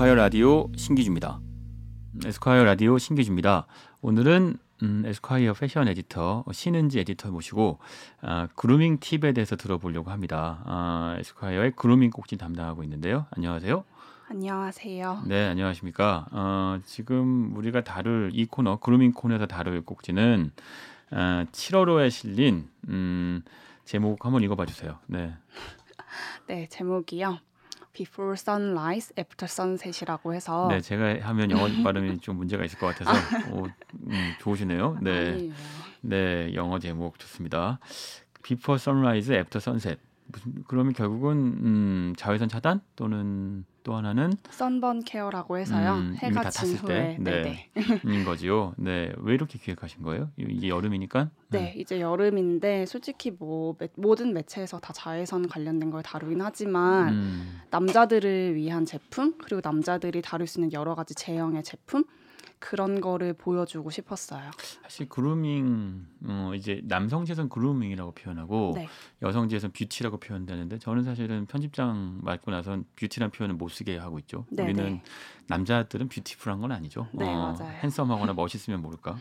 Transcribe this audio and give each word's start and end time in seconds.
에스콰이어 0.00 0.14
라디오 0.14 0.70
신기주입니다. 0.76 1.40
에스콰이어 2.24 2.64
라디오 2.64 2.96
신기주입니다. 2.96 3.66
오늘은 4.00 4.56
음, 4.82 5.02
에스콰이어 5.04 5.52
패션 5.52 5.88
에디터 5.88 6.46
신은지 6.50 7.00
에디터 7.00 7.30
모시고 7.30 7.80
아, 8.22 8.48
그루밍 8.54 8.98
팁에 8.98 9.34
대해서 9.34 9.56
들어보려고 9.56 10.10
합니다. 10.10 10.62
아, 10.64 11.16
에스콰이어의 11.18 11.72
그루밍 11.76 12.08
꼭지 12.08 12.38
담당하고 12.38 12.82
있는데요. 12.84 13.26
안녕하세요. 13.32 13.84
안녕하세요. 14.30 15.24
네, 15.26 15.48
안녕하십니까. 15.48 16.28
어, 16.32 16.80
지금 16.86 17.54
우리가 17.54 17.84
다룰 17.84 18.30
이 18.32 18.46
코너 18.46 18.78
그루밍 18.78 19.12
코너에서 19.12 19.44
다룰 19.44 19.82
꼭지는 19.82 20.50
아, 21.10 21.44
7월호에 21.52 22.08
실린 22.10 22.70
음, 22.88 23.42
제목 23.84 24.24
한번 24.24 24.42
읽어봐 24.44 24.64
주세요. 24.64 24.98
네. 25.08 25.34
네, 26.48 26.66
제목이요. 26.70 27.49
Before 27.92 28.34
Sunrise, 28.34 29.12
After 29.18 29.46
Sunset이라고 29.50 30.34
해서 30.34 30.68
네, 30.68 30.80
제가 30.80 31.18
하면 31.28 31.50
영어 31.50 31.68
발음이 31.82 32.20
좀 32.20 32.36
문제가 32.36 32.64
있을 32.64 32.78
것 32.78 32.86
같아서 32.86 33.10
오, 33.54 33.66
음, 34.06 34.32
좋으시네요. 34.40 34.98
네, 35.00 35.28
아니에요. 35.28 35.52
네, 36.02 36.54
영어 36.54 36.78
제목 36.78 37.18
좋습니다. 37.18 37.78
Before 38.42 38.78
Sunrise, 38.80 39.34
After 39.34 39.60
Sunset. 39.60 40.00
무슨 40.26 40.64
그러면 40.68 40.92
결국은 40.92 41.36
음, 41.36 42.14
자외선 42.16 42.48
차단 42.48 42.80
또는 42.96 43.64
또 43.82 43.94
하나는 43.94 44.32
선번 44.50 45.02
케어라고 45.02 45.56
해서요. 45.58 45.94
음, 45.94 46.14
해가 46.18 46.42
다진 46.42 46.76
후에 46.76 47.16
네. 47.18 47.70
인 48.04 48.24
거지요. 48.24 48.74
네, 48.76 49.10
왜 49.18 49.34
이렇게 49.34 49.58
기획하신 49.58 50.02
거예요? 50.02 50.30
이- 50.38 50.44
이게 50.48 50.68
여름이니까. 50.68 51.30
네, 51.48 51.74
이제 51.76 52.00
여름인데 52.00 52.84
솔직히 52.86 53.30
뭐 53.30 53.74
매- 53.78 53.88
모든 53.96 54.32
매체에서 54.34 54.78
다 54.80 54.92
자외선 54.92 55.48
관련된 55.48 55.90
걸 55.90 56.02
다루긴 56.02 56.40
하지만 56.42 57.08
음, 57.14 57.60
남자들을 57.70 58.54
위한 58.54 58.84
제품 58.84 59.34
그리고 59.38 59.60
남자들이 59.64 60.20
다룰 60.22 60.46
수 60.46 60.60
있는 60.60 60.72
여러 60.72 60.94
가지 60.94 61.14
제형의 61.14 61.62
제품 61.64 62.04
그런 62.60 63.00
거를 63.00 63.32
보여주고 63.32 63.90
싶었어요. 63.90 64.50
사실 64.82 65.08
그루밍 65.08 66.06
어, 66.26 66.52
이제 66.54 66.80
남성지에서는 66.84 67.48
그루밍이라고 67.48 68.12
표현하고 68.12 68.72
네. 68.76 68.86
여성지에서는 69.22 69.72
뷰티라고 69.72 70.18
표현되는데 70.18 70.78
저는 70.78 71.02
사실은 71.02 71.46
편집장 71.46 72.20
맡고 72.22 72.50
나선 72.50 72.84
뷰티라는 72.96 73.32
표현을 73.32 73.56
못 73.56 73.70
쓰게 73.70 73.96
하고 73.96 74.18
있죠. 74.20 74.46
네, 74.50 74.62
우리는 74.62 74.84
네. 74.84 75.02
남자들은 75.48 76.08
beautiful한 76.08 76.60
건 76.60 76.70
아니죠. 76.70 77.08
네, 77.12 77.26
어, 77.26 77.56
맞아요. 77.58 77.72
핸섬하거나 77.82 78.34
멋있으면 78.34 78.82
모를까. 78.82 79.16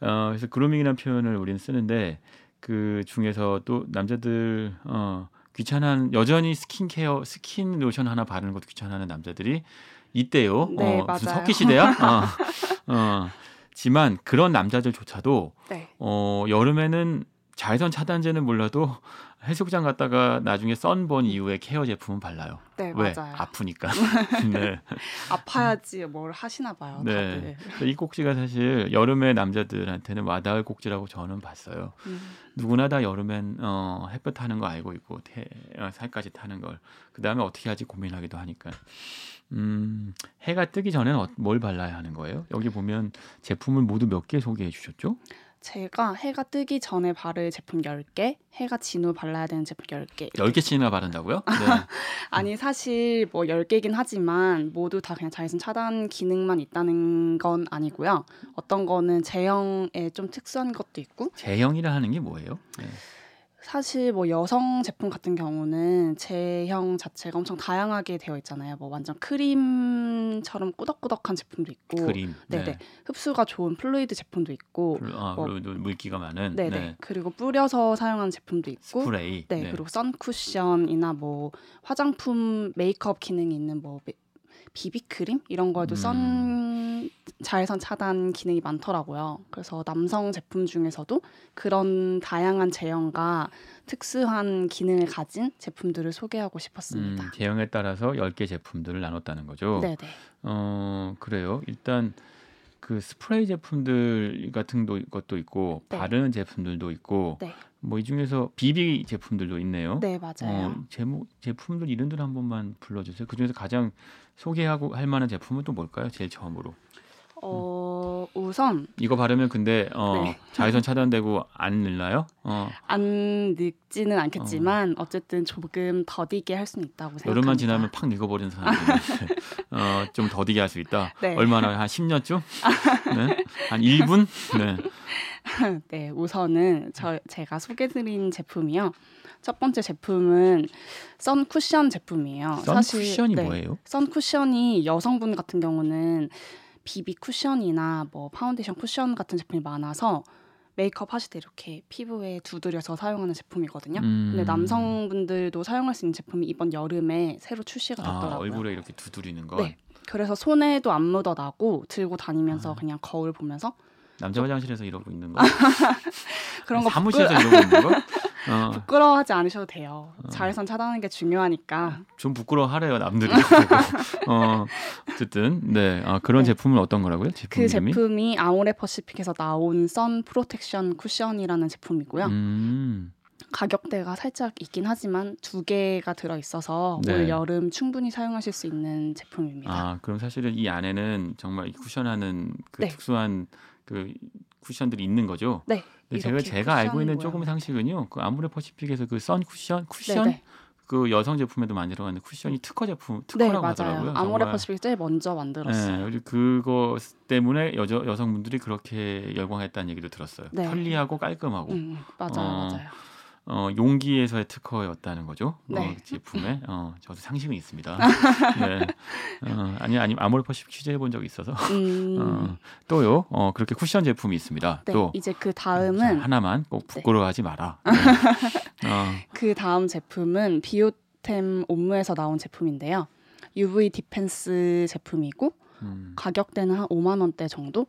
어, 0.00 0.28
그래서 0.30 0.46
그루밍이라는 0.48 0.96
표현을 0.96 1.36
우리는 1.36 1.58
쓰는데 1.58 2.20
그 2.58 3.02
중에서 3.06 3.60
또 3.66 3.84
남자들 3.88 4.74
어, 4.84 5.28
귀찮은 5.54 6.14
여전히 6.14 6.54
스킨케어 6.54 7.24
스킨 7.24 7.78
로션 7.78 8.08
하나 8.08 8.24
바르는 8.24 8.54
것도 8.54 8.66
귀찮아하는 8.66 9.06
남자들이 9.06 9.62
있대요. 10.12 10.68
네, 10.76 11.00
어, 11.00 11.06
무슨 11.12 11.26
맞아요. 11.26 11.38
석기 11.38 11.52
시대야? 11.52 11.90
어, 12.00 12.94
어. 12.94 13.30
지만 13.74 14.18
그런 14.24 14.52
남자들조차도 14.52 15.52
네. 15.70 15.88
어, 15.98 16.44
여름에는 16.48 17.24
자외선 17.56 17.90
차단제는 17.90 18.44
몰라도 18.44 18.96
해수욕장 19.44 19.82
갔다가 19.82 20.40
나중에 20.44 20.74
sunburn 20.76 21.24
이후에 21.24 21.58
케어 21.58 21.84
제품은 21.84 22.20
발라요. 22.20 22.60
네, 22.76 22.92
왜? 22.94 23.12
맞아요. 23.12 23.34
아프니까. 23.36 23.90
네. 24.52 24.80
아파야지 25.30 26.06
뭘 26.06 26.30
하시나 26.30 26.74
봐요, 26.74 27.02
네. 27.04 27.56
다들. 27.58 27.88
이 27.88 27.94
꼭지가 27.96 28.34
사실 28.34 28.92
여름에 28.92 29.32
남자들한테는 29.32 30.24
와닿을 30.24 30.62
꼭지라고 30.62 31.08
저는 31.08 31.40
봤어요. 31.40 31.92
음. 32.06 32.20
누구나 32.54 32.88
다 32.88 33.02
여름엔 33.02 33.58
어, 33.60 34.08
햇볕 34.12 34.34
타는 34.34 34.60
거 34.60 34.66
알고 34.66 34.92
있고 34.92 35.20
태, 35.24 35.44
어, 35.78 35.90
살까지 35.92 36.30
타는 36.30 36.60
걸. 36.60 36.78
그 37.12 37.20
다음에 37.20 37.42
어떻게 37.42 37.68
하지 37.68 37.84
고민하기도 37.84 38.38
하니까. 38.38 38.70
음, 39.52 40.14
해가 40.42 40.66
뜨기 40.66 40.90
전에는 40.92 41.18
어, 41.18 41.28
뭘 41.36 41.60
발라야 41.60 41.94
하는 41.96 42.14
거예요? 42.14 42.46
여기 42.52 42.68
보면 42.70 43.12
제품을 43.42 43.82
모두 43.82 44.06
몇 44.06 44.26
개 44.26 44.40
소개해 44.40 44.70
주셨죠? 44.70 45.16
제가 45.60 46.14
해가 46.14 46.42
뜨기 46.44 46.80
전에 46.80 47.12
바를 47.12 47.52
제품 47.52 47.82
10개, 47.82 48.36
해가 48.54 48.78
진 48.78 49.04
후 49.04 49.12
발라야 49.12 49.46
되는 49.46 49.64
제품 49.64 49.84
10개. 49.86 50.32
10개씩이나 50.32 50.90
바른다고요? 50.90 51.42
네. 51.46 51.66
아니 52.30 52.56
사실 52.56 53.28
뭐 53.30 53.44
10개긴 53.44 53.92
하지만 53.94 54.72
모두 54.72 55.00
다 55.00 55.14
그냥 55.14 55.30
자외선 55.30 55.60
차단 55.60 56.08
기능만 56.08 56.58
있다는 56.58 57.38
건 57.38 57.66
아니고요. 57.70 58.24
어떤 58.56 58.86
거는 58.86 59.22
제형에 59.22 60.10
좀 60.14 60.28
특수한 60.30 60.72
것도 60.72 61.00
있고 61.00 61.30
제형이라 61.36 61.92
하는 61.94 62.10
게 62.10 62.18
뭐예요? 62.18 62.58
네. 62.78 62.84
사실 63.62 64.12
뭐 64.12 64.28
여성 64.28 64.82
제품 64.82 65.08
같은 65.08 65.34
경우는 65.34 66.16
제형 66.16 66.98
자체가 66.98 67.38
엄청 67.38 67.56
다양하게 67.56 68.18
되어 68.18 68.36
있잖아요. 68.38 68.76
뭐 68.78 68.88
완전 68.88 69.16
크림처럼 69.20 70.72
꾸덕꾸덕한 70.76 71.36
제품도 71.36 71.70
있고 71.72 72.06
크림. 72.06 72.34
네네. 72.48 72.78
흡수가 73.06 73.44
좋은 73.44 73.76
fluid 73.76 74.14
제품도 74.14 74.52
있고 74.52 74.98
블- 74.98 75.12
아, 75.14 75.34
뭐- 75.36 75.46
물기가 75.46 76.18
많은 76.18 76.56
네네. 76.56 76.70
네. 76.78 76.96
그리고 77.00 77.30
뿌려서 77.30 77.94
사용하는 77.96 78.30
제품도 78.30 78.70
있고 78.70 79.02
스프레이. 79.04 79.46
네, 79.48 79.70
그리고 79.70 79.86
선 79.88 80.12
쿠션이나 80.12 81.12
뭐 81.12 81.52
화장품 81.82 82.72
메이크업 82.74 83.20
기능이 83.20 83.54
있는 83.54 83.80
뭐 83.80 84.00
메- 84.04 84.12
비비크림 84.74 85.40
이런 85.48 85.72
거에도 85.72 85.94
음. 85.94 85.96
선 85.96 87.10
자외선 87.42 87.78
차단 87.78 88.32
기능이 88.32 88.60
많더라고요. 88.60 89.40
그래서 89.50 89.82
남성 89.82 90.32
제품 90.32 90.66
중에서도 90.66 91.20
그런 91.54 92.20
다양한 92.20 92.70
제형과 92.70 93.50
특수한 93.86 94.68
기능을 94.68 95.06
가진 95.06 95.50
제품들을 95.58 96.12
소개하고 96.12 96.56
음, 96.56 96.60
싶었습니다. 96.60 97.30
제형에 97.32 97.66
따라서 97.66 98.12
10개 98.12 98.48
제품들을 98.48 99.00
나눴다는 99.00 99.46
거죠. 99.46 99.80
네 99.82 99.96
네. 99.96 100.08
어, 100.42 101.14
그래요. 101.18 101.60
일단 101.66 102.14
그 102.80 103.00
스프레이 103.00 103.46
제품들 103.46 104.50
같은 104.52 104.86
도- 104.86 105.00
것도 105.10 105.36
있고 105.38 105.82
네. 105.88 105.98
바르는 105.98 106.32
제품들도 106.32 106.90
있고 106.92 107.38
네. 107.40 107.52
뭐이 107.80 108.04
중에서 108.04 108.50
비비 108.56 109.04
제품들도 109.06 109.58
있네요. 109.60 109.98
네, 110.00 110.18
맞아요. 110.18 110.68
어, 110.68 110.84
제목 110.88 111.26
제품들 111.40 111.88
이름들 111.90 112.20
한 112.20 112.32
번만 112.32 112.74
불러주세요. 112.80 113.26
그 113.26 113.36
중에서 113.36 113.52
가장 113.52 113.90
소개하고 114.36 114.94
할 114.96 115.06
만한 115.06 115.28
제품은 115.28 115.64
또 115.64 115.72
뭘까요? 115.72 116.08
제일 116.10 116.30
처음으로 116.30 116.74
어, 117.44 118.28
우선 118.34 118.86
이거 119.00 119.16
바르면 119.16 119.48
근데 119.48 119.90
어, 119.94 120.22
네. 120.22 120.38
자외선 120.52 120.80
차단되고 120.80 121.44
안 121.52 121.74
늘나요? 121.78 122.26
어, 122.44 122.70
안 122.86 123.00
늙지는 123.58 124.16
않겠지만 124.16 124.94
어. 124.96 125.06
쨌든 125.06 125.44
조금 125.44 126.04
더디게 126.06 126.54
할 126.54 126.66
수는 126.66 126.86
있다고 126.90 127.18
생각합니다. 127.18 127.30
여름만 127.30 127.58
지나면 127.58 127.90
팍 127.90 128.08
늙어버리는 128.08 128.48
사람들이 128.50 129.34
어, 129.72 130.04
좀 130.12 130.28
더디게 130.28 130.60
할 130.60 130.68
수 130.68 130.78
있다. 130.78 131.12
네. 131.20 131.34
얼마나 131.34 131.76
한 131.78 131.86
10년쯤? 131.88 132.42
네? 133.16 133.44
한 133.68 133.80
1분? 133.80 134.26
네. 134.58 134.76
네, 135.90 136.10
우선은 136.10 136.92
저 136.94 137.18
제가 137.28 137.58
소개드린 137.58 138.30
제품이요. 138.30 138.92
첫 139.42 139.58
번째 139.58 139.82
제품은 139.82 140.68
선 141.18 141.44
쿠션 141.44 141.90
제품이에요. 141.90 142.62
선 142.64 142.80
쿠션이 142.80 143.34
네, 143.34 143.42
뭐예요? 143.42 143.78
선 143.84 144.08
쿠션이 144.08 144.86
여성분 144.86 145.34
같은 145.36 145.60
경우는 145.60 146.30
비비 146.84 147.14
쿠션이나 147.16 148.06
뭐 148.12 148.28
파운데이션 148.30 148.76
쿠션 148.76 149.14
같은 149.14 149.36
제품이 149.36 149.62
많아서 149.62 150.22
메이크업 150.76 151.12
하실 151.12 151.30
때 151.30 151.38
이렇게 151.38 151.82
피부에 151.88 152.40
두드려서 152.44 152.96
사용하는 152.96 153.34
제품이거든요. 153.34 154.00
음. 154.00 154.32
근데 154.34 154.44
남성분들도 154.44 155.62
사용할 155.62 155.94
수 155.94 156.06
있는 156.06 156.12
제품이 156.14 156.46
이번 156.46 156.72
여름에 156.72 157.38
새로 157.40 157.62
출시가 157.62 158.02
아, 158.02 158.06
됐더라고요. 158.20 158.38
얼굴에 158.38 158.72
이렇게 158.72 158.92
두드리는 158.94 159.46
거. 159.46 159.56
네. 159.56 159.76
그래서 160.08 160.34
손에도 160.34 160.92
안 160.92 161.02
묻어 161.02 161.34
나고 161.36 161.84
들고 161.88 162.16
다니면서 162.16 162.72
아. 162.72 162.74
그냥 162.74 162.98
거울 163.02 163.32
보면서 163.32 163.74
남자 164.18 164.42
화장실에서 164.42 164.84
이러고 164.84 165.10
있는 165.10 165.32
거. 165.32 165.42
그런 166.66 166.84
거 166.84 166.90
사무실에서 166.90 167.34
이러고 167.34 167.56
있는 167.56 167.82
거. 167.82 167.90
어, 168.50 168.70
부끄러워하지 168.72 169.32
않으셔도 169.32 169.66
돼요. 169.66 170.12
자외선 170.30 170.66
차단하는 170.66 171.00
게 171.00 171.08
중요하니까. 171.08 172.00
좀 172.16 172.34
부끄러워하래요 172.34 172.98
남들이. 172.98 173.30
어, 174.28 174.66
어쨌든 175.10 175.60
네, 175.72 176.02
아, 176.04 176.18
그런 176.18 176.42
네. 176.42 176.48
제품은 176.48 176.78
어떤 176.78 177.02
거라고요? 177.02 177.30
제품 177.32 177.48
그 177.50 177.68
이름이? 177.68 177.92
제품이 177.92 178.38
아모레 178.38 178.72
퍼시픽에서 178.72 179.32
나온 179.34 179.86
선 179.86 180.22
프로텍션 180.24 180.96
쿠션이라는 180.96 181.68
제품이고요. 181.68 182.26
음, 182.26 183.12
가격대가 183.52 184.16
살짝 184.16 184.54
있긴 184.60 184.86
하지만 184.86 185.36
두 185.42 185.62
개가 185.62 186.14
들어 186.14 186.38
있어서 186.38 187.00
네. 187.04 187.14
올 187.14 187.28
여름 187.28 187.70
충분히 187.70 188.10
사용하실 188.10 188.52
수 188.52 188.66
있는 188.66 189.14
제품입니다. 189.14 189.72
아 189.72 189.98
그럼 190.00 190.18
사실은 190.18 190.54
이 190.56 190.68
안에는 190.68 191.34
정말 191.36 191.68
이 191.68 191.72
쿠션하는 191.72 192.54
그 192.70 192.82
네. 192.82 192.88
특수한 192.88 193.46
그 193.84 194.12
쿠션들이 194.60 195.04
있는 195.04 195.26
거죠. 195.26 195.62
네. 195.66 195.82
제가 196.18 196.40
제가 196.40 196.74
알고 196.76 197.00
있는 197.00 197.18
조금. 197.18 197.44
상식은요. 197.44 198.08
그 198.08 198.20
아모레 198.20 198.48
퍼시픽에서 198.48 199.06
그 199.06 199.18
선 199.18 199.42
쿠션 199.42 199.86
쿠션 199.86 200.24
네네. 200.24 200.42
그 200.86 201.10
여성 201.10 201.38
제품에도 201.38 201.72
많이 201.74 201.90
들어가는 201.94 202.20
쿠션이 202.20 202.58
특허 202.58 202.86
제품 202.86 203.20
네, 203.20 203.24
특허라고 203.26 203.62
맞아요. 203.62 203.70
하더라고요. 203.72 204.12
아모레. 204.14 204.44
퍼시픽 204.50 204.82
제일 204.82 204.96
먼저 204.96 205.34
만들었어요. 205.34 206.10
네, 206.10 206.18
그거 206.24 206.98
때문에 207.28 207.74
여자 207.76 207.96
여성분들이 207.96 208.58
그렇게 208.58 209.32
열광했다는 209.34 209.88
얘기도 209.90 210.08
들었어요. 210.08 210.48
네. 210.52 210.64
편리하고 210.64 211.16
깔끔하고. 211.18 211.72
음, 211.72 211.98
맞아요, 212.18 212.32
어, 212.36 212.68
맞아요. 212.72 212.88
어, 213.44 213.68
용기에서의 213.76 214.46
특허였다는 214.46 215.26
거죠. 215.26 215.58
네. 215.66 215.80
어, 215.80 215.96
제품에 216.04 216.60
어, 216.68 216.94
저도 217.00 217.20
상식은 217.20 217.54
있습니다. 217.56 217.98
네. 218.60 218.86
어, 219.50 219.76
아니 219.80 219.98
아니 219.98 220.14
아모레퍼시픽 220.16 220.66
취재해 220.68 220.96
본 220.96 221.10
적이 221.10 221.26
있어서 221.26 221.52
음, 221.72 222.18
어, 222.20 222.56
또요. 222.86 223.26
어, 223.30 223.50
그렇게 223.52 223.74
쿠션 223.74 224.04
제품이 224.04 224.36
있습니다. 224.36 224.82
네, 224.84 224.92
또 224.92 225.10
이제 225.14 225.32
그 225.32 225.52
자, 225.52 225.64
다음은 225.74 226.20
하나만 226.20 226.64
꼭 226.68 226.86
네. 226.86 226.94
부끄러워하지 226.94 227.42
마라. 227.42 227.78
네. 228.82 228.88
어, 228.88 229.12
그 229.32 229.54
다음 229.54 229.88
제품은 229.88 230.60
비오템 230.60 231.64
옴므에서 231.66 232.14
나온 232.14 232.38
제품인데요. 232.38 233.08
UV 233.56 233.90
Defense 233.90 234.86
제품이고 234.88 235.52
음, 235.82 236.12
가격대는 236.14 236.76
한 236.76 236.86
5만 236.86 237.20
원대 237.20 237.48
정도. 237.48 237.86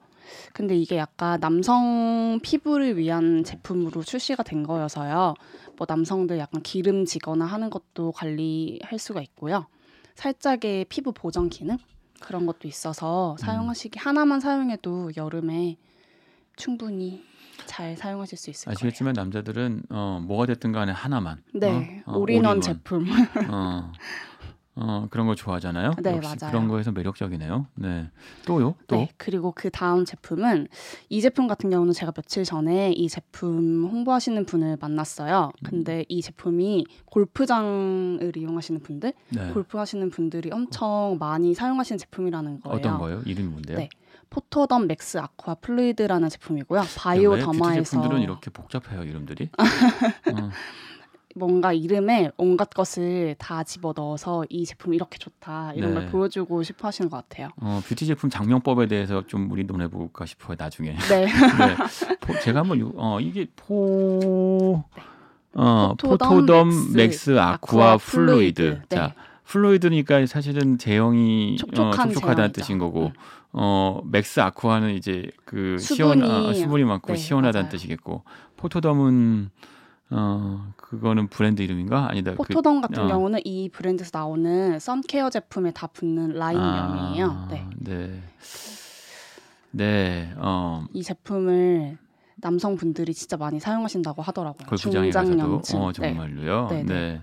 근데 0.54 0.76
이게 0.76 0.98
약간 0.98 1.40
남성 1.40 2.40
피부를 2.42 2.98
위한 2.98 3.44
제품으로 3.44 4.04
출시가 4.04 4.44
된 4.44 4.64
거여서요. 4.64 5.34
뭐 5.78 5.88
남성들 5.88 6.38
약간 6.40 6.62
기름지거나 6.62 7.46
하는 7.46 7.70
것도 7.70 8.12
관리할 8.12 9.00
수가 9.00 9.22
있고요. 9.22 9.68
살짝의 10.16 10.86
피부 10.86 11.12
보정 11.12 11.50
기능 11.50 11.78
그런 12.20 12.46
것도 12.46 12.68
있어서 12.68 13.36
사용하시기 13.40 14.00
하나만 14.00 14.40
사용해도 14.40 15.12
여름에 15.18 15.78
충분히 16.56 17.24
잘 17.66 17.96
사용하실 17.98 18.38
수 18.38 18.50
있을 18.50 18.66
거예요. 18.66 18.74
아시겠지만 18.74 19.14
남자들은 19.14 19.84
어, 19.90 20.20
뭐가 20.24 20.46
됐든 20.48 20.72
간에 20.72 20.92
하나만. 20.92 21.44
네, 21.54 22.04
어? 22.06 22.14
어, 22.14 22.18
all-in-one 22.18 22.58
all-in-one. 22.58 22.62
제품. 22.62 23.08
어, 23.50 23.92
어, 24.76 25.08
그런 25.12 25.28
걸 25.28 25.36
좋아하잖아요. 25.36 25.94
네, 26.02 26.16
역시 26.16 26.36
맞아요. 26.40 26.52
그런 26.52 26.68
거에서 26.68 26.92
매력적이네요. 26.92 27.68
네. 27.76 28.10
또요? 28.46 28.76
또? 28.88 28.96
네, 28.96 29.10
그리고 29.18 29.52
그 29.56 29.70
다음 29.70 30.04
제품은 30.04 30.68
이 31.10 31.22
제품 31.22 31.48
같은 31.48 31.70
경우는 31.70 31.94
제가 31.94 32.12
며칠 32.12 32.44
전에 32.44 32.92
이 32.92 33.08
제품 33.08 33.86
홍보하시는 33.86 34.46
분을 34.46 34.78
만났어요. 34.80 35.52
음. 35.56 35.64
근데 35.64 36.06
이 36.10 36.22
제품이 36.22 36.86
골프장을 37.06 38.32
이용하시는 38.36 38.82
분들, 38.82 39.14
네. 39.30 39.52
골프 39.52 39.78
하시는 39.78 40.10
분들이 40.10 40.50
엄청 40.52 41.18
많이 41.20 41.54
사용하시는 41.54 42.00
제품이라는 42.00 42.62
거예요. 42.62 42.78
어떤 42.78 42.98
거요? 42.98 43.22
이름이 43.26 43.50
뭔데요? 43.50 43.78
네. 43.78 43.90
Photoderm 44.32 44.88
Max 44.88 45.20
Aqua 45.20 45.56
Fluid라는 45.56 46.28
제품이고요. 46.30 46.80
왜 46.82 46.88
바이오 46.98 47.30
뷰티 47.32 47.44
더마에서 47.44 47.84
제품들은 47.84 48.22
이렇게 48.22 48.50
복잡해요 48.50 49.04
이름들이. 49.04 49.50
어, 50.34 50.50
뭔가 51.36 51.74
이름에 51.74 52.32
온갖 52.38 52.70
것을 52.70 53.36
다 53.40 53.64
집어 53.64 53.94
넣어서 53.96 54.46
이 54.50 54.66
제품 54.66 54.94
이렇게 54.94 55.18
좋다 55.18 55.74
이런 55.74 55.94
네. 55.94 56.00
걸 56.02 56.10
보여주고 56.10 56.62
싶어 56.64 56.88
하시는 56.88 57.10
것 57.10 57.18
같아요. 57.18 57.50
어, 57.58 57.82
뷰티 57.88 58.06
제품 58.06 58.30
작명법에 58.30 58.88
대해서 58.88 59.26
좀 59.26 59.50
우리 59.52 59.64
논해볼까 59.64 60.26
싶어요 60.26 60.56
나중에. 60.60 60.96
네. 61.10 61.26
네. 61.26 61.76
포- 62.22 62.40
제가 62.40 62.60
한번 62.60 62.80
요- 62.80 62.94
어 62.96 63.20
이게 63.20 63.48
포 63.56 64.84
어, 65.56 65.94
Photoderm 66.00 66.30
Photoderm 66.42 66.70
Max 66.70 66.98
Max 67.32 67.40
Aqua 67.40 67.98
Fluid. 67.98 68.82
네. 68.90 68.96
자, 68.96 69.14
fluid니까 69.46 70.26
사실은 70.26 70.78
제형이 70.78 71.58
촉촉한 71.58 72.10
어, 72.10 72.12
촉촉하다는 72.12 72.36
제형이죠. 72.54 72.62
뜻인 72.62 72.78
거고, 72.80 73.08
음. 73.08 73.12
어 73.54 74.02
Max 74.06 74.40
Aqua는 74.40 74.96
이제 74.96 75.30
그 75.46 75.78
수분이, 75.80 75.96
시원 76.22 76.24
아, 76.24 76.54
수분이 76.54 76.84
많고 76.86 77.14
네, 77.14 77.18
시원하다는 77.18 77.66
맞아요. 77.66 77.72
뜻이겠고, 77.72 78.24
Photoderm은 78.58 79.52
어 80.16 80.74
그거는 80.78 81.28
브랜드 81.28 81.62
이름인가 81.62 82.10
아니다. 82.10 82.36
Photoderm 82.36 82.82
같은 82.82 83.04
어. 83.04 83.08
경우는 83.08 83.40
이 83.46 83.70
브랜드에서 83.70 84.12
나오는 84.14 84.80
sun 84.80 85.01
care 85.01 85.30
제품에 85.32 85.72
다 85.72 85.88
붙는 85.88 86.34
라인명이에요. 86.34 87.26
아, 87.28 87.48
네. 87.50 87.66
네. 87.80 88.22
네. 89.72 90.34
어 90.38 90.86
이 90.94 91.02
제품을 91.04 91.98
남성분들이 92.36 93.14
진짜 93.14 93.38
많이 93.38 93.60
사용하신다고 93.60 94.22
하더라고요. 94.22 94.76
중장년층. 94.78 95.82
어 95.82 95.92
네. 95.92 95.94
정말로요. 95.94 96.68
네, 96.70 96.84
네. 96.84 96.94
네. 96.94 97.22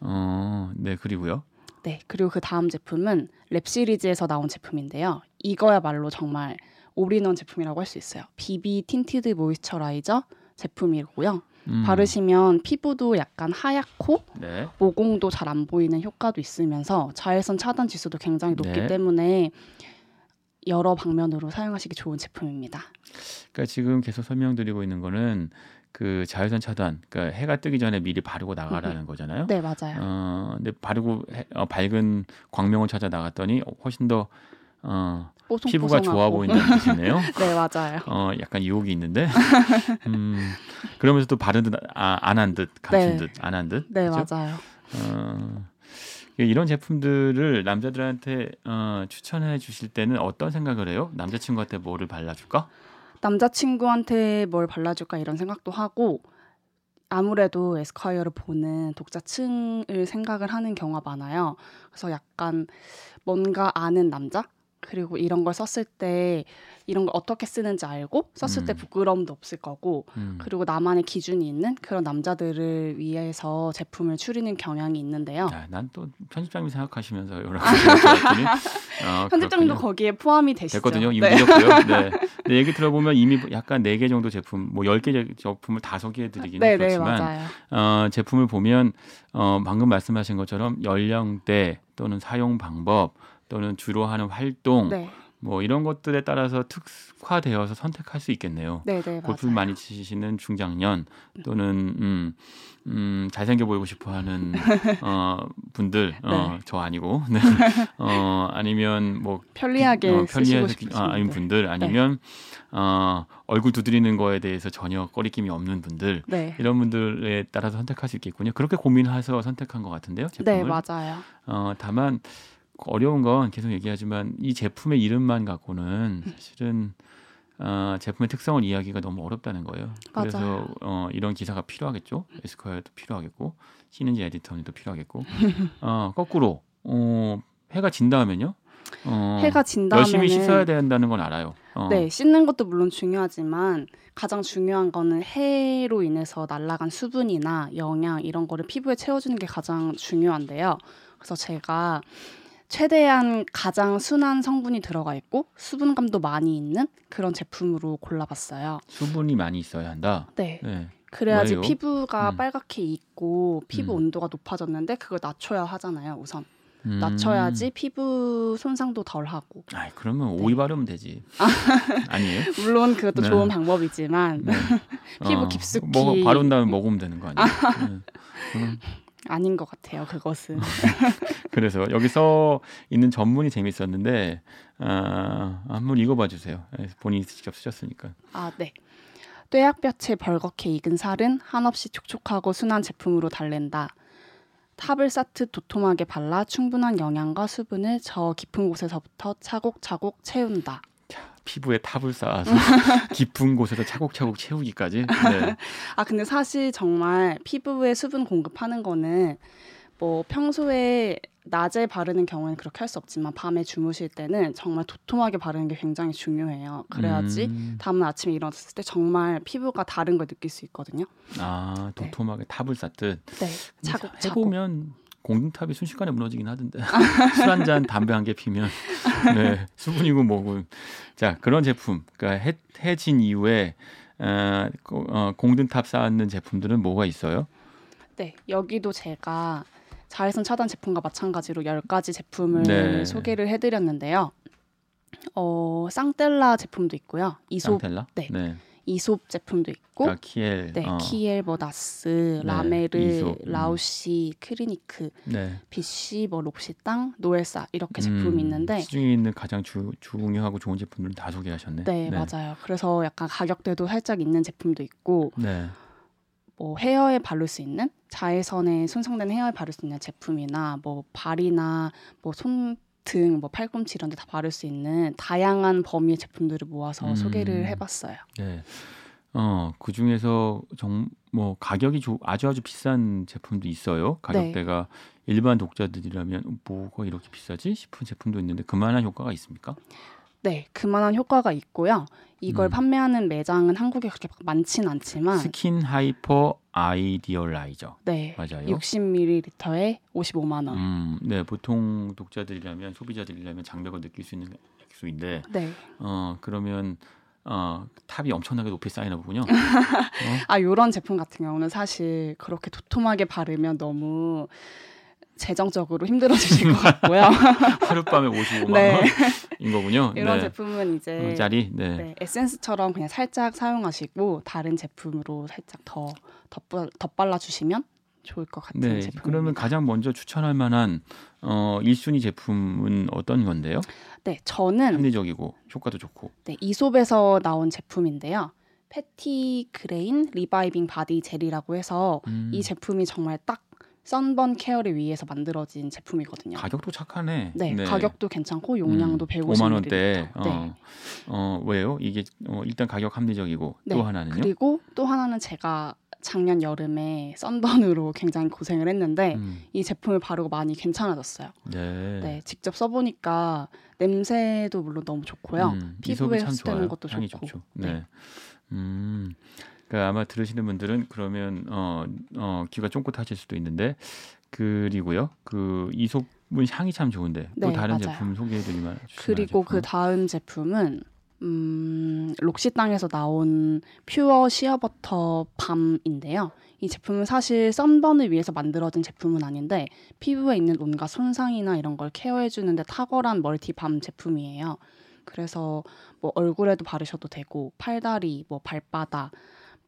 어, 0.00 0.70
네 0.76 0.96
그리고요. 0.96 1.42
네. 1.82 1.98
그리고 2.06 2.30
그 2.30 2.40
다음 2.40 2.68
제품은 2.68 3.28
Lab 3.50 3.66
Series에서 3.66 4.26
나온 4.26 4.48
제품인데요. 4.48 5.22
이거야말로 5.42 6.08
정말 6.10 6.56
올인원 6.94 7.34
제품이라고 7.36 7.80
할 7.80 7.86
수 7.86 7.98
있어요. 7.98 8.24
BB 8.36 8.84
tinted 8.86 9.30
moisturizer 9.30 10.24
제품이고요. 10.56 11.42
음, 11.68 11.82
바르시면 11.86 12.62
피부도 12.62 13.16
약간 13.18 13.52
하얗고 13.52 14.24
네. 14.40 14.68
모공도 14.78 15.30
잘 15.30 15.48
안 15.48 15.66
보이는 15.66 16.00
효과도 16.02 16.40
있으면서 16.40 17.10
자외선 17.14 17.58
차단 17.58 17.88
지수도 17.88 18.18
굉장히 18.18 18.54
높기 18.54 18.80
네. 18.80 18.86
때문에 18.86 19.50
여러 20.66 20.94
방면으로 20.94 21.50
사용하시기 21.50 21.94
좋은 21.96 22.18
제품입니다. 22.18 22.80
그러니까 23.52 23.66
지금 23.66 24.00
계속 24.00 24.22
설명드리고 24.22 24.82
있는 24.82 25.00
거는 25.00 25.50
그 25.92 26.24
자외선 26.26 26.60
차단, 26.60 27.00
그러니까 27.08 27.36
해가 27.36 27.56
뜨기 27.56 27.78
전에 27.78 27.98
미리 28.00 28.20
바르고 28.20 28.54
나가라는 28.54 29.06
거잖아요. 29.06 29.46
네, 29.48 29.60
맞아요. 29.60 29.98
어, 30.00 30.54
근데 30.56 30.70
바르고 30.70 31.24
해- 31.32 31.46
어, 31.54 31.64
밝은 31.66 32.26
광명을 32.52 32.86
찾아 32.86 33.08
나갔더니 33.08 33.62
훨씬 33.84 34.06
더 34.06 34.28
어, 34.82 35.30
피부가. 35.66 36.00
좋아 36.00 36.30
보인다는 36.30 36.78
뜻이네요. 36.78 37.20
네, 37.38 37.54
맞아요. 37.54 38.00
어, 38.06 38.30
약간 38.40 38.62
유혹이 38.62 38.90
있는데, 38.92 39.28
음, 40.06 40.52
그러면서 40.98 41.26
또 41.26 41.36
바른 41.36 41.62
듯, 41.62 41.72
아, 41.94 42.18
안한 42.20 42.54
듯, 42.54 42.70
감춘 42.82 43.10
네. 43.12 43.16
듯, 43.16 43.30
안 43.40 43.54
한 43.54 43.68
듯. 43.68 43.86
네, 43.88 44.08
그죠? 44.08 44.24
맞아요. 44.30 44.56
어, 44.94 45.64
이런 46.38 46.66
제품들을 46.66 47.64
남자들한테 47.64 48.50
어, 48.64 49.04
추천해 49.08 49.58
주실 49.58 49.88
때는 49.88 50.18
어떤 50.18 50.50
생각을 50.50 50.88
해요? 50.88 51.10
남자친구한테 51.14 51.78
뭐를 51.78 52.06
발라줄까? 52.06 52.68
남자친구한테 53.20 54.46
뭘 54.46 54.66
발라줄까 54.66 55.18
이런 55.18 55.36
생각도 55.36 55.70
하고 55.70 56.22
아무래도 57.10 57.78
에스콰이어를 57.78 58.32
보는 58.34 58.94
독자층을 58.94 60.06
생각을 60.06 60.46
하는 60.46 60.74
경우가 60.74 61.02
많아요. 61.04 61.56
그래서 61.90 62.10
약간 62.10 62.66
뭔가 63.24 63.70
아는 63.74 64.08
남자 64.10 64.44
그리고 64.80 65.16
이런 65.16 65.44
걸 65.44 65.54
썼을 65.54 65.84
때 65.84 66.44
이런 66.86 67.06
걸 67.06 67.12
어떻게 67.14 67.46
쓰는지 67.46 67.86
알고 67.86 68.30
썼을 68.34 68.66
때 68.66 68.72
음. 68.72 68.76
부끄러움도 68.76 69.32
없을 69.32 69.58
거고 69.58 70.06
음. 70.16 70.38
그리고 70.40 70.64
나만의 70.64 71.04
기준이 71.04 71.46
있는 71.46 71.76
그런 71.76 72.02
남자들을 72.02 72.98
위해서 72.98 73.70
제품을 73.72 74.16
추리는 74.16 74.56
경향이 74.56 74.98
있는데요. 74.98 75.48
아, 75.52 75.66
난또 75.68 76.08
편집장님 76.30 76.68
생각하시면서 76.68 77.36
여러 77.44 77.58
가지 77.60 77.86
어, 79.06 79.28
편집장도. 79.28 79.76
거기에 79.76 80.12
포함이 80.12 80.54
되시죠. 80.54 80.78
됐거든요. 80.78 81.12
이미 81.12 81.20
네. 81.20 81.36
늦었고요. 81.36 81.68
네. 81.86 82.10
근데 82.42 82.56
얘기 82.56 82.72
들어보면 82.72 83.14
이미 83.14 83.38
약간 83.52 83.82
네개 83.82 84.08
정도 84.08 84.28
제품, 84.30 84.70
뭐열개 84.72 85.34
제품을 85.36 85.80
다 85.80 85.98
소개해 85.98 86.30
드리기는 86.30 86.58
네, 86.58 86.72
네, 86.72 86.76
그렇지만 86.76 87.18
맞아요. 87.18 87.46
어, 87.70 88.08
제품을 88.10 88.46
보면 88.46 88.92
어, 89.32 89.62
방금 89.64 89.88
말씀하신 89.88 90.36
것처럼 90.36 90.82
연령대 90.82 91.78
또는 91.94 92.18
사용 92.18 92.58
방법 92.58 93.14
또는 93.50 93.76
주로 93.76 94.06
하는 94.06 94.26
활동 94.28 94.88
네, 94.88 95.10
뭐 95.40 95.62
이런 95.62 95.82
것들에 95.84 96.22
따라서 96.22 96.64
특화되어서 96.68 97.74
선택할 97.74 98.20
수 98.20 98.30
있겠네요. 98.32 98.82
네, 98.86 99.02
네, 99.02 99.20
골프 99.20 99.46
맞아요. 99.46 99.54
많이 99.54 99.74
치시는 99.74 100.38
중장년 100.38 101.06
또는 101.44 101.94
음, 101.98 102.34
음, 102.86 103.28
잘생겨 103.32 103.64
보이고 103.66 103.84
싶어하는 103.86 104.52
어, 105.02 105.38
분들 105.72 106.16
어, 106.22 106.30
네. 106.30 106.58
저 106.64 106.78
아니고 106.78 107.22
네. 107.28 107.40
어, 107.98 108.48
아니면 108.52 109.22
뭐 109.22 109.40
편리하게 109.54 110.10
어, 110.10 110.26
싶으신 110.26 110.66
아, 110.94 111.12
아닌 111.12 111.28
분들. 111.30 111.62
분들 111.64 111.68
아니면 111.68 112.18
어, 112.70 113.26
얼굴 113.46 113.72
두드리는 113.72 114.16
거에 114.16 114.38
대해서 114.38 114.70
전혀 114.70 115.06
꺼리낌이 115.06 115.48
없는 115.50 115.80
분들 115.80 116.22
네, 116.28 116.54
이런 116.58 116.78
분들에 116.78 117.44
따라서 117.50 117.78
선택할 117.78 118.08
수 118.08 118.16
있겠군요. 118.16 118.52
그렇게 118.52 118.76
고민해서 118.76 119.42
선택한 119.42 119.82
것 119.82 119.90
같은데요. 119.90 120.28
제품을. 120.28 120.58
네, 120.58 120.64
맞아요. 120.64 121.16
어, 121.46 121.72
다만 121.78 122.20
어려운 122.86 123.22
건 123.22 123.50
계속 123.50 123.70
얘기하지만 123.72 124.34
이 124.40 124.54
제품의 124.54 125.02
이름만 125.02 125.44
갖고는 125.44 126.22
사실은 126.26 126.94
어, 127.58 127.96
제품의 128.00 128.28
특성을 128.28 128.64
이해하기가 128.64 129.00
너무 129.00 129.24
어렵다는 129.24 129.64
거예요. 129.64 129.92
그래서 130.12 130.38
맞아요. 130.38 130.66
어, 130.80 131.08
이런 131.12 131.34
기사가 131.34 131.62
필요하겠죠. 131.62 132.24
에스콰이어도 132.42 132.92
필요하겠고 132.94 133.54
신인지 133.90 134.22
에디터도 134.22 134.72
필요하겠고 134.72 135.24
어, 135.82 136.12
거꾸로 136.16 136.62
어, 136.84 137.42
해가 137.72 137.90
진 137.90 138.08
다음에는요. 138.08 138.54
어, 139.04 139.40
해가 139.42 139.62
진 139.62 139.88
다음에는 139.88 140.12
열심히 140.14 140.28
씻어야 140.28 140.64
된다는 140.64 141.08
건 141.10 141.20
알아요. 141.20 141.54
어, 141.74 141.88
네, 141.88 142.08
씻는 142.08 142.46
것도 142.46 142.64
물론 142.64 142.88
중요하지만 142.88 143.86
가장 144.14 144.42
중요한 144.42 144.90
거는 144.90 145.22
해로 145.22 146.02
인해서 146.02 146.46
날아간 146.48 146.88
수분이나 146.90 147.70
영양 147.76 148.22
이런 148.22 148.48
거를 148.48 148.66
피부에 148.66 148.94
채워주는 148.94 149.36
게 149.38 149.46
가장 149.46 149.94
중요한데요. 149.94 150.78
그래서 151.18 151.36
제가 151.36 152.00
최대한 152.70 153.44
가장 153.52 153.98
순한 153.98 154.42
성분이 154.42 154.80
들어가 154.80 155.14
있고 155.16 155.46
수분감도 155.56 156.20
많이 156.20 156.56
있는 156.56 156.86
그런 157.10 157.34
제품으로 157.34 157.98
골라봤어요. 157.98 158.78
수분이 158.86 159.34
많이 159.34 159.58
있어야 159.58 159.90
한다. 159.90 160.28
네. 160.36 160.60
네. 160.62 160.88
그래야지 161.10 161.54
왜요? 161.54 161.60
피부가 161.62 162.30
음. 162.30 162.36
빨갛게 162.36 162.80
익고 162.82 163.64
피부 163.66 163.92
음. 163.92 163.96
온도가 163.96 164.28
높아졌는데 164.30 164.94
그걸 164.94 165.18
낮춰야 165.20 165.64
하잖아요, 165.64 166.16
우선. 166.20 166.44
음. 166.86 167.00
낮춰야지 167.00 167.72
피부 167.72 168.56
손상도 168.56 169.02
덜 169.02 169.26
하고. 169.26 169.64
아, 169.74 169.88
그러면 169.96 170.36
네. 170.36 170.42
오이 170.42 170.54
바르면 170.54 170.84
되지. 170.84 171.24
아니에요? 172.08 172.42
물론 172.64 172.94
그것도 172.94 173.22
네. 173.22 173.28
좋은 173.28 173.48
방법이지만 173.48 174.42
네. 174.44 174.52
피부 175.26 175.42
어, 175.42 175.48
깊숙이- 175.48 175.90
먹어 175.92 176.14
바른 176.24 176.48
다음에 176.48 176.70
먹으면 176.70 176.98
되는 176.98 177.18
거 177.18 177.32
아니에요? 177.34 177.46
네. 178.54 178.78
아닌 179.28 179.56
것 179.56 179.68
같아요. 179.68 180.06
그것은. 180.08 180.60
그래서 181.50 181.84
여기 181.90 182.08
써 182.08 182.60
있는 182.90 183.10
전문이 183.10 183.50
재밌었는데 183.50 184.40
아, 184.78 185.62
한번 185.68 185.98
읽어봐 185.98 186.28
주세요. 186.28 186.64
네, 186.78 186.88
본인이 187.00 187.24
직접 187.24 187.54
쓰셨으니까. 187.54 188.10
아, 188.32 188.52
네. 188.56 188.72
뙤약볕에 189.50 190.14
벌겋게 190.14 190.70
익은 190.70 190.96
살은 190.96 191.40
한없이 191.42 191.88
촉촉하고 191.88 192.52
순한 192.52 192.82
제품으로 192.82 193.28
달랜다. 193.28 193.88
탑을 194.76 195.10
쌓듯 195.10 195.52
도톰하게 195.52 196.04
발라 196.04 196.44
충분한 196.44 196.98
영양과 196.98 197.46
수분을 197.46 198.00
저 198.02 198.32
깊은 198.36 198.70
곳에서부터 198.70 199.34
차곡차곡 199.40 200.22
채운다. 200.22 200.80
피부에 201.44 201.78
탑을 201.78 202.12
쌓아서 202.12 202.52
깊은 203.12 203.56
곳에서 203.56 203.84
차곡차곡 203.84 204.38
채우기까지. 204.38 205.06
네. 205.06 205.56
아 205.96 206.04
근데 206.04 206.24
사실 206.24 206.70
정말 206.70 207.38
피부에 207.44 207.94
수분 207.94 208.24
공급하는 208.24 208.82
거는 208.82 209.36
뭐 209.98 210.24
평소에 210.28 211.18
낮에 211.44 211.86
바르는 211.86 212.26
경우에는 212.26 212.56
그렇게 212.56 212.80
할 212.80 212.88
수 212.88 212.98
없지만 212.98 213.32
밤에 213.32 213.62
주무실 213.64 214.08
때는 214.08 214.54
정말 214.54 214.84
도톰하게 214.84 215.38
바르는 215.38 215.68
게 215.68 215.74
굉장히 215.76 216.12
중요해요. 216.12 216.84
그래야지 216.90 217.44
음, 217.46 217.76
다음날 217.80 218.08
아침에 218.10 218.34
일어났을 218.34 218.74
때 218.74 218.82
정말 218.82 219.40
피부가 219.44 219.82
다른 219.84 220.18
걸 220.18 220.26
느낄 220.26 220.50
수 220.50 220.64
있거든요. 220.66 221.04
아 221.38 221.92
도톰하게 221.94 222.44
탑을 222.48 222.74
쌓듯 222.74 223.24
네, 223.38 223.46
차곡차곡. 223.82 224.24
해보면 224.38 224.94
공든탑이 225.22 225.74
순식간에 225.74 226.10
무너지긴 226.10 226.48
하던데 226.48 226.80
술 227.36 227.48
한 227.50 227.64
잔 227.64 227.82
담배 227.84 228.12
한 228.14 228.24
개 228.24 228.32
피면 228.32 228.68
네, 229.36 229.66
수분이고 229.76 230.22
뭐고 230.24 230.62
자 231.16 231.36
그런 231.40 231.62
제품 231.62 232.04
그러니까 232.16 232.42
해, 232.44 232.56
해진 232.80 233.20
이후에 233.20 233.74
어, 234.18 234.68
고- 234.82 235.06
어, 235.08 235.32
공든탑 235.36 235.86
쌓는 235.86 236.28
제품들은 236.28 236.80
뭐가 236.82 237.06
있어요? 237.06 237.46
네, 238.16 238.34
여기도 238.48 238.92
제가 238.92 239.64
자외선 240.10 240.42
차단 240.44 240.68
제품과 240.68 241.00
마찬가지로 241.02 241.62
10가지 241.62 242.12
제품을 242.12 242.62
네. 242.64 243.04
소개를 243.04 243.48
해드렸는데요. 243.48 244.32
어, 245.36 245.86
쌍텔라 245.90 246.56
제품도 246.56 246.96
있고요. 246.96 247.36
이솝, 247.48 247.80
상텔라? 247.80 248.06
네. 248.16 248.28
네. 248.30 248.56
이솝 248.86 249.28
제품도 249.28 249.70
있고, 249.70 250.04
그러니까 250.04 250.20
키엘. 250.20 250.72
네, 250.72 250.84
어, 250.84 250.98
키엘, 250.98 251.42
뭐 251.42 251.56
나스, 251.60 252.40
네, 252.42 252.46
라메르, 252.46 252.98
이솝, 252.98 253.38
음. 253.46 253.52
라우시, 253.52 254.32
크리니크, 254.40 255.10
네. 255.24 255.60
비쉬, 255.70 256.26
뭐 256.28 256.40
록시땅, 256.40 257.14
노엘사 257.18 257.68
이렇게 257.70 258.02
제품이 258.02 258.34
음, 258.34 258.40
있는데, 258.40 258.80
시중에 258.80 259.12
있는 259.12 259.32
가장 259.32 259.62
주, 259.62 259.92
중요하고 260.00 260.58
좋은 260.58 260.76
제품들은 260.76 261.14
다 261.14 261.30
소개하셨네. 261.30 261.84
네, 261.84 262.10
맞아요. 262.10 262.56
그래서 262.64 263.04
약간 263.04 263.28
가격대도 263.28 263.86
살짝 263.86 264.20
있는 264.20 264.42
제품도 264.42 264.82
있고, 264.82 265.30
네. 265.36 265.68
뭐 266.60 266.76
헤어에 266.76 267.18
바를 267.20 267.48
수 267.48 267.62
있는 267.62 267.88
자외선에 268.10 268.86
손상된 268.86 269.30
헤어에 269.30 269.50
바를 269.52 269.72
수 269.72 269.86
있는 269.86 269.98
제품이나 269.98 270.78
뭐 270.82 271.04
발이나 271.14 271.90
뭐 272.22 272.32
손 272.34 272.76
등, 273.02 273.40
뭐 273.40 273.48
팔꿈치 273.48 273.94
이런 273.96 274.10
데 274.10 274.14
다 274.16 274.26
바를 274.28 274.50
수 274.50 274.66
있는 274.66 275.14
다양한 275.16 275.82
범위의 275.82 276.18
제품들을 276.18 276.68
모아서 276.68 277.08
음. 277.08 277.14
소개를 277.16 277.66
해봤어요. 277.68 278.14
네. 278.38 278.62
어, 279.32 279.72
그 279.78 279.90
중에서 279.92 280.60
정, 280.76 281.08
뭐 281.32 281.56
가격이 281.58 282.00
조, 282.00 282.18
아주 282.22 282.46
아주 282.46 282.60
비싼 282.60 283.24
제품도 283.26 283.68
있어요. 283.68 284.18
가격대가 284.20 284.86
네. 284.90 285.32
일반 285.34 285.56
독자들이라면 285.56 286.60
뭐가 286.64 287.06
이렇게 287.06 287.30
비싸지 287.30 287.74
싶은 287.74 288.04
제품도 288.06 288.38
있는데 288.40 288.64
그만한 288.64 289.02
효과가 289.04 289.32
있습니까? 289.32 289.76
네, 290.42 290.66
그만한 290.72 291.14
효과가 291.14 291.52
있고요. 291.52 292.06
이걸 292.40 292.68
음. 292.68 292.70
판매하는 292.70 293.28
매장은 293.28 293.76
한국에 293.76 294.08
그렇게 294.08 294.28
막 294.28 294.38
많진 294.42 294.88
않지만, 294.88 295.38
Skin 295.38 295.82
Hyper 295.82 296.58
Idealizer. 296.72 297.96
네, 298.04 298.34
맞아요. 298.38 298.66
60ml에 298.66 299.98
55만 300.14 300.66
원. 300.68 300.78
음, 300.78 301.18
네, 301.20 301.42
보통 301.42 302.14
독자들이라면 302.16 302.94
소비자들이라면 302.94 303.64
장벽을 303.64 304.00
느낄 304.00 304.24
수 304.24 304.34
있는 304.34 304.54
액수인데, 304.84 305.42
네. 305.50 305.70
어 305.98 306.38
그러면 306.40 306.96
어 307.44 307.86
탑이 308.06 308.32
엄청나게 308.32 308.70
높이 308.70 308.88
쌓이나 308.88 309.16
보군요. 309.16 309.42
아, 310.48 310.60
요런 310.60 310.90
제품 310.90 311.18
같은 311.18 311.44
경우는 311.44 311.68
사실 311.68 312.34
그렇게 312.38 312.70
도톰하게 312.70 313.26
바르면 313.26 313.76
너무 313.76 314.48
재정적으로 315.40 316.06
힘들어지실 316.06 316.72
것 316.72 316.78
같고요. 316.80 317.22
하룻밤에 317.88 318.28
55만 318.28 318.72
네. 318.72 319.00
원인 319.58 319.72
거군요. 319.72 320.12
이런 320.14 320.36
네. 320.36 320.42
제품은 320.42 320.96
이제 320.96 321.32
어, 321.32 321.34
짜리. 321.34 321.70
네. 321.72 321.96
네, 321.96 322.14
에센스처럼 322.20 322.92
그냥 322.92 323.08
살짝 323.08 323.56
사용하시고 323.56 324.42
다른 324.44 324.76
제품으로 324.76 325.46
살짝 325.48 325.80
더 325.84 326.12
덧발, 326.50 326.90
덧발라 326.98 327.38
주시면 327.38 327.84
좋을 328.22 328.44
것 328.46 328.60
같은 328.60 328.80
네, 328.80 329.00
제품. 329.00 329.22
그러면 329.22 329.54
가장 329.54 329.86
먼저 329.86 330.12
추천할 330.12 330.52
만한 330.52 331.00
어 331.40 331.80
1순위 331.82 332.22
제품은 332.22 333.08
어떤 333.12 333.46
건데요? 333.46 333.80
네, 334.24 334.38
저는 334.44 334.94
합리적이고 334.94 335.54
효과도 335.74 335.96
좋고. 335.96 336.30
네, 336.44 336.56
이솝에서 336.60 337.40
나온 337.42 337.70
제품인데요. 337.70 338.52
Petitgrain 338.90 340.28
Reviving 340.34 340.86
Body 340.86 341.22
Gel이라고 341.22 341.76
해서 341.76 342.20
음, 342.26 342.50
이 342.52 342.62
제품이 342.62 343.06
정말 343.06 343.38
딱 343.46 343.62
선번 344.04 344.56
케어를 344.56 344.96
위해서 344.96 345.26
만들어진 345.26 345.90
제품이거든요. 345.90 346.56
가격도 346.56 346.90
착하네. 346.90 347.52
네, 347.54 347.74
가격도 347.76 348.28
괜찮고 348.28 348.78
용량도 348.78 349.26
150ml. 349.26 349.54
5만 349.54 349.72
원대. 349.72 350.28
어, 350.34 350.42
네. 350.44 350.72
어 351.26 351.62
왜요? 351.64 351.98
이게 352.00 352.24
어, 352.48 352.62
일단 352.64 352.88
가격 352.88 353.16
합리적이고 353.16 353.76
또 353.88 353.94
네, 353.94 354.00
하나는요? 354.00 354.34
그리고 354.40 354.80
또 354.94 355.04
하나는 355.04 355.38
제가 355.38 355.94
작년 356.22 356.62
여름에 356.62 357.34
썬번으로 357.36 358.12
굉장히 358.12 358.48
고생을 358.48 358.88
했는데 358.88 359.34
음, 359.36 359.62
이 359.72 359.82
제품을 359.82 360.18
바르고 360.18 360.48
많이 360.48 360.74
괜찮아졌어요. 360.74 361.50
네. 361.64 362.20
네, 362.20 362.40
직접 362.44 362.76
써보니까 362.76 363.68
냄새도 363.98 364.82
물론 364.82 365.04
너무 365.04 365.24
좋고요. 365.24 365.78
음, 365.80 365.96
피부에 366.02 366.40
흡수되는. 366.40 366.88
것도 366.88 367.08
좋고. 367.08 367.26
좋죠. 367.26 367.62
네. 367.74 367.92
네. 367.92 368.04
음. 368.72 369.34
그러니까 369.90 370.08
아마 370.08 370.24
들으시는 370.24 370.64
분들은 370.66 371.06
그러면 371.08 371.64
어, 371.68 372.04
어 372.36 372.64
귀가 372.70 372.88
쫑긋하실 372.88 373.36
수도 373.36 373.56
있는데 373.56 373.96
그리고요. 374.50 375.30
그 375.42 375.90
이솝은 375.94 376.66
향이 376.70 376.92
참 376.92 377.10
좋은데 377.10 377.50
또 377.60 377.68
네, 377.68 377.72
다른 377.72 377.98
맞아요. 377.98 378.16
제품 378.16 378.36
소개해드리면 378.36 378.98
그리고 379.18 379.64
그 379.64 379.82
다음 379.82 380.28
제품은 380.28 381.02
음, 381.42 382.34
록시땅에서 382.38 383.08
나온 383.08 383.80
퓨어 384.06 384.48
시어버터 384.48 385.46
밤인데요. 385.56 386.52
이 386.80 386.88
제품은 386.88 387.24
사실 387.24 387.72
썬번을 387.72 388.30
위해서 388.30 388.52
만들어진 388.52 389.02
제품은 389.02 389.42
아닌데 389.42 389.86
피부에 390.20 390.56
있는 390.56 390.76
온갖 390.78 391.08
손상이나 391.08 391.76
이런 391.76 391.96
걸 391.96 392.10
케어해주는데 392.12 392.84
탁월한 392.84 393.42
멀티밤 393.42 394.00
제품이에요. 394.00 394.78
그래서 395.24 395.82
뭐 396.20 396.30
얼굴에도 396.36 396.84
바르셔도 396.84 397.28
되고 397.28 397.72
팔다리, 397.78 398.44
뭐 398.48 398.60
발바닥, 398.62 399.32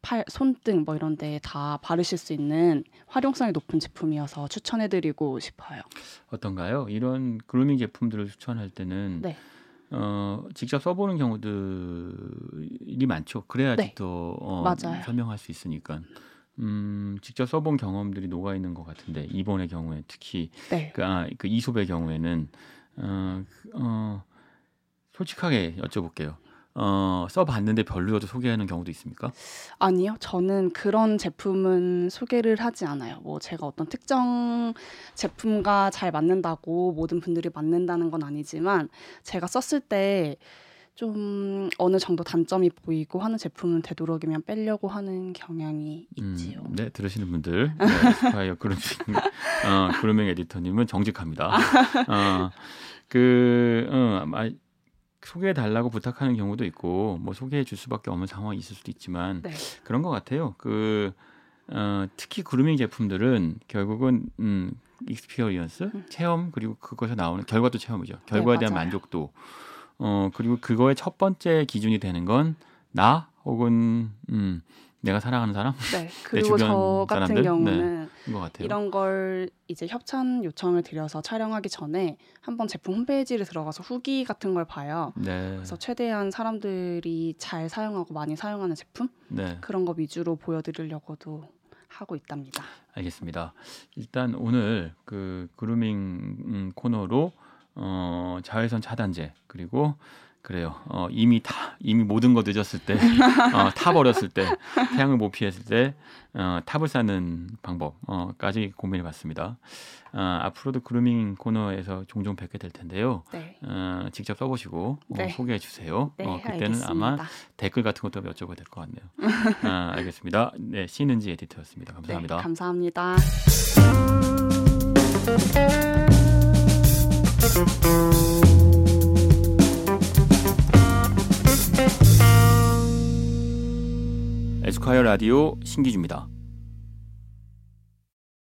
팔, 0.03 0.23
손등 0.27 0.83
뭐 0.85 0.95
이런 0.95 1.15
데다 1.15 1.77
바르실 1.77 2.19
수 2.19 2.33
있는 2.33 2.83
활용성이 3.07 3.53
높은 3.53 3.79
제품이어서 3.79 4.49
추천해 4.49 4.87
드리고 4.89 5.39
싶어요. 5.39 5.81
어떤가요? 6.29 6.87
이런 6.89 7.39
그루밍 7.47 7.77
제품들을 7.77 8.27
추천할 8.27 8.69
때는 8.69 9.21
네. 9.23 9.35
어, 9.91 10.45
직접 10.53 10.81
써보는 10.81 11.17
경우들이 11.17 13.05
많죠. 13.07 13.45
그래야지 13.47 13.81
네. 13.81 13.95
더 13.95 14.31
어, 14.39 14.61
맞아요. 14.61 15.01
설명할 15.03 15.37
수 15.37 15.51
있으니까. 15.51 16.01
음, 16.59 17.17
직접 17.21 17.47
써본 17.47 17.77
경험들이 17.77 18.27
녹아 18.27 18.53
있는 18.55 18.73
것 18.75 18.83
같은데 18.83 19.23
이번의 19.31 19.69
경우에 19.69 20.03
특히 20.07 20.51
네. 20.69 20.91
그, 20.93 21.03
아, 21.03 21.27
그 21.37 21.47
이솝의 21.47 21.87
경우에는 21.87 22.49
어, 22.97 23.43
그, 23.49 23.69
어, 23.73 24.23
솔직하게 25.13 25.77
여쭤볼게요. 25.77 26.35
어, 26.75 27.27
써봤는데 27.29 27.83
별로여도 27.83 28.27
소개하는 28.27 28.65
경우도 28.65 28.89
있습니까? 28.91 29.31
아니요. 29.79 30.15
저는 30.19 30.71
그런 30.71 31.17
제품은 31.17 32.09
소개를 32.09 32.55
하지 32.59 32.85
않아요. 32.85 33.19
뭐 33.21 33.39
제가 33.39 33.65
어떤 33.67 33.87
특정 33.87 34.73
제품과 35.13 35.91
잘 35.91 36.11
맞는다고 36.11 36.93
모든 36.93 37.19
분들이 37.19 37.49
맞는다는 37.53 38.09
건 38.11 38.23
아니지만 38.23 38.89
제가 39.23 39.47
썼을 39.47 39.81
때 39.81 40.37
좀 40.95 41.69
어느 41.79 41.97
정도 41.97 42.23
단점이 42.23 42.69
보이고 42.69 43.19
하는 43.19 43.37
제품은 43.37 43.81
되도록이면 43.81 44.43
빼려고 44.43 44.87
하는 44.87 45.33
경향이 45.33 46.07
있지요. 46.15 46.61
음, 46.67 46.75
네, 46.75 46.89
들으시는 46.89 47.31
분들, 47.31 47.73
네, 47.79 48.11
스파이어 48.13 48.55
그루밍, 48.55 48.79
어, 49.65 49.89
그루밍 49.99 50.27
에디터님은 50.27 50.85
정직합니다. 50.85 51.47
어, 52.07 52.51
그, 53.07 53.87
어, 53.89 54.23
소개해 55.27 55.53
달라고 55.53 55.89
부탁하는 55.89 56.35
경우도 56.35 56.65
있고, 56.65 57.17
뭐 57.21 57.33
소개해 57.33 57.63
줄 57.63 57.77
수밖에 57.77 58.11
없는 58.11 58.27
상황이 58.27 58.57
있을 58.57 58.75
수도 58.75 58.91
있지만 58.91 59.41
네. 59.41 59.51
그런 59.83 60.01
것 60.01 60.09
같아요. 60.09 60.55
그 60.57 61.13
어, 61.67 62.05
특히 62.17 62.41
그루밍 62.43 62.75
제품들은 62.77 63.59
결국은 63.67 64.25
음, 64.39 64.71
experience, 65.07 65.83
음. 65.95 66.05
체험 66.09 66.51
그리고 66.51 66.75
그것에서 66.75 67.15
나오는 67.15 67.45
결과도 67.45 67.77
체험이죠. 67.77 68.19
결과에 68.25 68.57
대한 68.59 68.73
맞아요. 68.73 68.85
만족도. 68.85 69.31
어 69.99 70.29
그리고 70.33 70.57
그거의 70.59 70.95
첫 70.95 71.17
번째 71.17 71.65
기준이 71.65 71.99
되는 71.99 72.25
건 72.25 72.55
나 72.95 73.27
혹은 73.43 74.11
음, 74.29 74.61
내가 75.03 75.19
사랑하는 75.19 75.53
사람 75.53 75.73
네. 75.91 76.09
그리고 76.23 76.57
저 76.57 77.05
같은 77.09 77.27
사람들? 77.27 77.35
네. 77.35 77.43
경우는 77.43 78.09
같아요. 78.39 78.65
이런 78.65 78.89
걸 78.89 79.49
이제 79.67 79.85
협찬 79.85 80.45
요청을 80.45 80.81
드려서 80.81 81.21
촬영하기 81.21 81.67
전에 81.67 82.17
한번 82.39 82.69
제품 82.69 82.95
홈페이지를 82.95 83.45
들어가서 83.45 83.83
후기 83.83 84.23
같은 84.23 84.53
걸 84.53 84.63
봐요. 84.63 85.11
네, 85.17 85.55
그래서 85.55 85.75
최대한 85.75 86.31
사람들이 86.31 87.35
잘 87.37 87.67
사용하고 87.67 88.13
많이 88.13 88.37
사용하는 88.37 88.75
제품 88.75 89.09
네, 89.27 89.57
그런 89.59 89.83
거 89.83 89.93
위주로 89.97 90.37
보여드리려고도 90.37 91.49
하고 91.89 92.15
있답니다. 92.15 92.63
알겠습니다. 92.93 93.53
일단 93.97 94.33
오늘 94.35 94.93
그 95.03 95.49
그루밍 95.57 95.97
음, 95.97 96.71
코너로 96.75 97.33
어, 97.75 98.39
자외선 98.41 98.79
차단제 98.79 99.33
그리고 99.47 99.95
그래요. 100.43 100.75
어, 100.89 101.07
이미 101.09 101.41
타 101.41 101.75
이미 101.79 102.03
모든 102.03 102.33
거 102.33 102.43
늦었을 102.45 102.79
때, 102.79 102.93
어, 102.95 102.97
타 103.75 103.93
버렸을 103.93 104.29
때, 104.29 104.45
태양을 104.95 105.15
못 105.15 105.31
피했을 105.31 105.63
때 105.63 105.95
어, 106.33 106.59
탑을 106.65 106.89
쌓는 106.89 107.47
방법까지 107.61 108.73
고민해봤습니다. 108.75 109.57
어, 110.11 110.39
앞으로도 110.43 110.81
그루밍 110.81 111.35
코너에서 111.35 112.03
종종 112.07 112.35
뵙게 112.35 112.57
될 112.57 112.71
텐데요. 112.71 113.23
네. 113.31 113.57
어, 113.63 114.07
직접 114.11 114.37
써보시고 114.37 114.99
어, 115.09 115.15
네. 115.15 115.29
소개해 115.29 115.59
주세요. 115.59 116.11
네, 116.17 116.25
어, 116.25 116.35
그때는 116.37 116.61
알겠습니다. 116.61 116.91
아마 116.91 117.17
댓글 117.55 117.81
같은 117.81 118.01
것도 118.01 118.21
여쭤봐도 118.21 118.57
될것 118.57 118.85
같네요. 118.85 119.05
아, 119.63 119.93
알겠습니다. 119.95 120.51
네, 120.59 120.87
신은지 120.87 121.31
에디터였습니다. 121.31 121.93
감사합니다. 121.93 122.35
네, 122.35 122.43
감사합니다. 122.43 123.15
스콰이어 134.83 135.03
라디오 135.03 135.55
신기주입니다. 135.63 136.32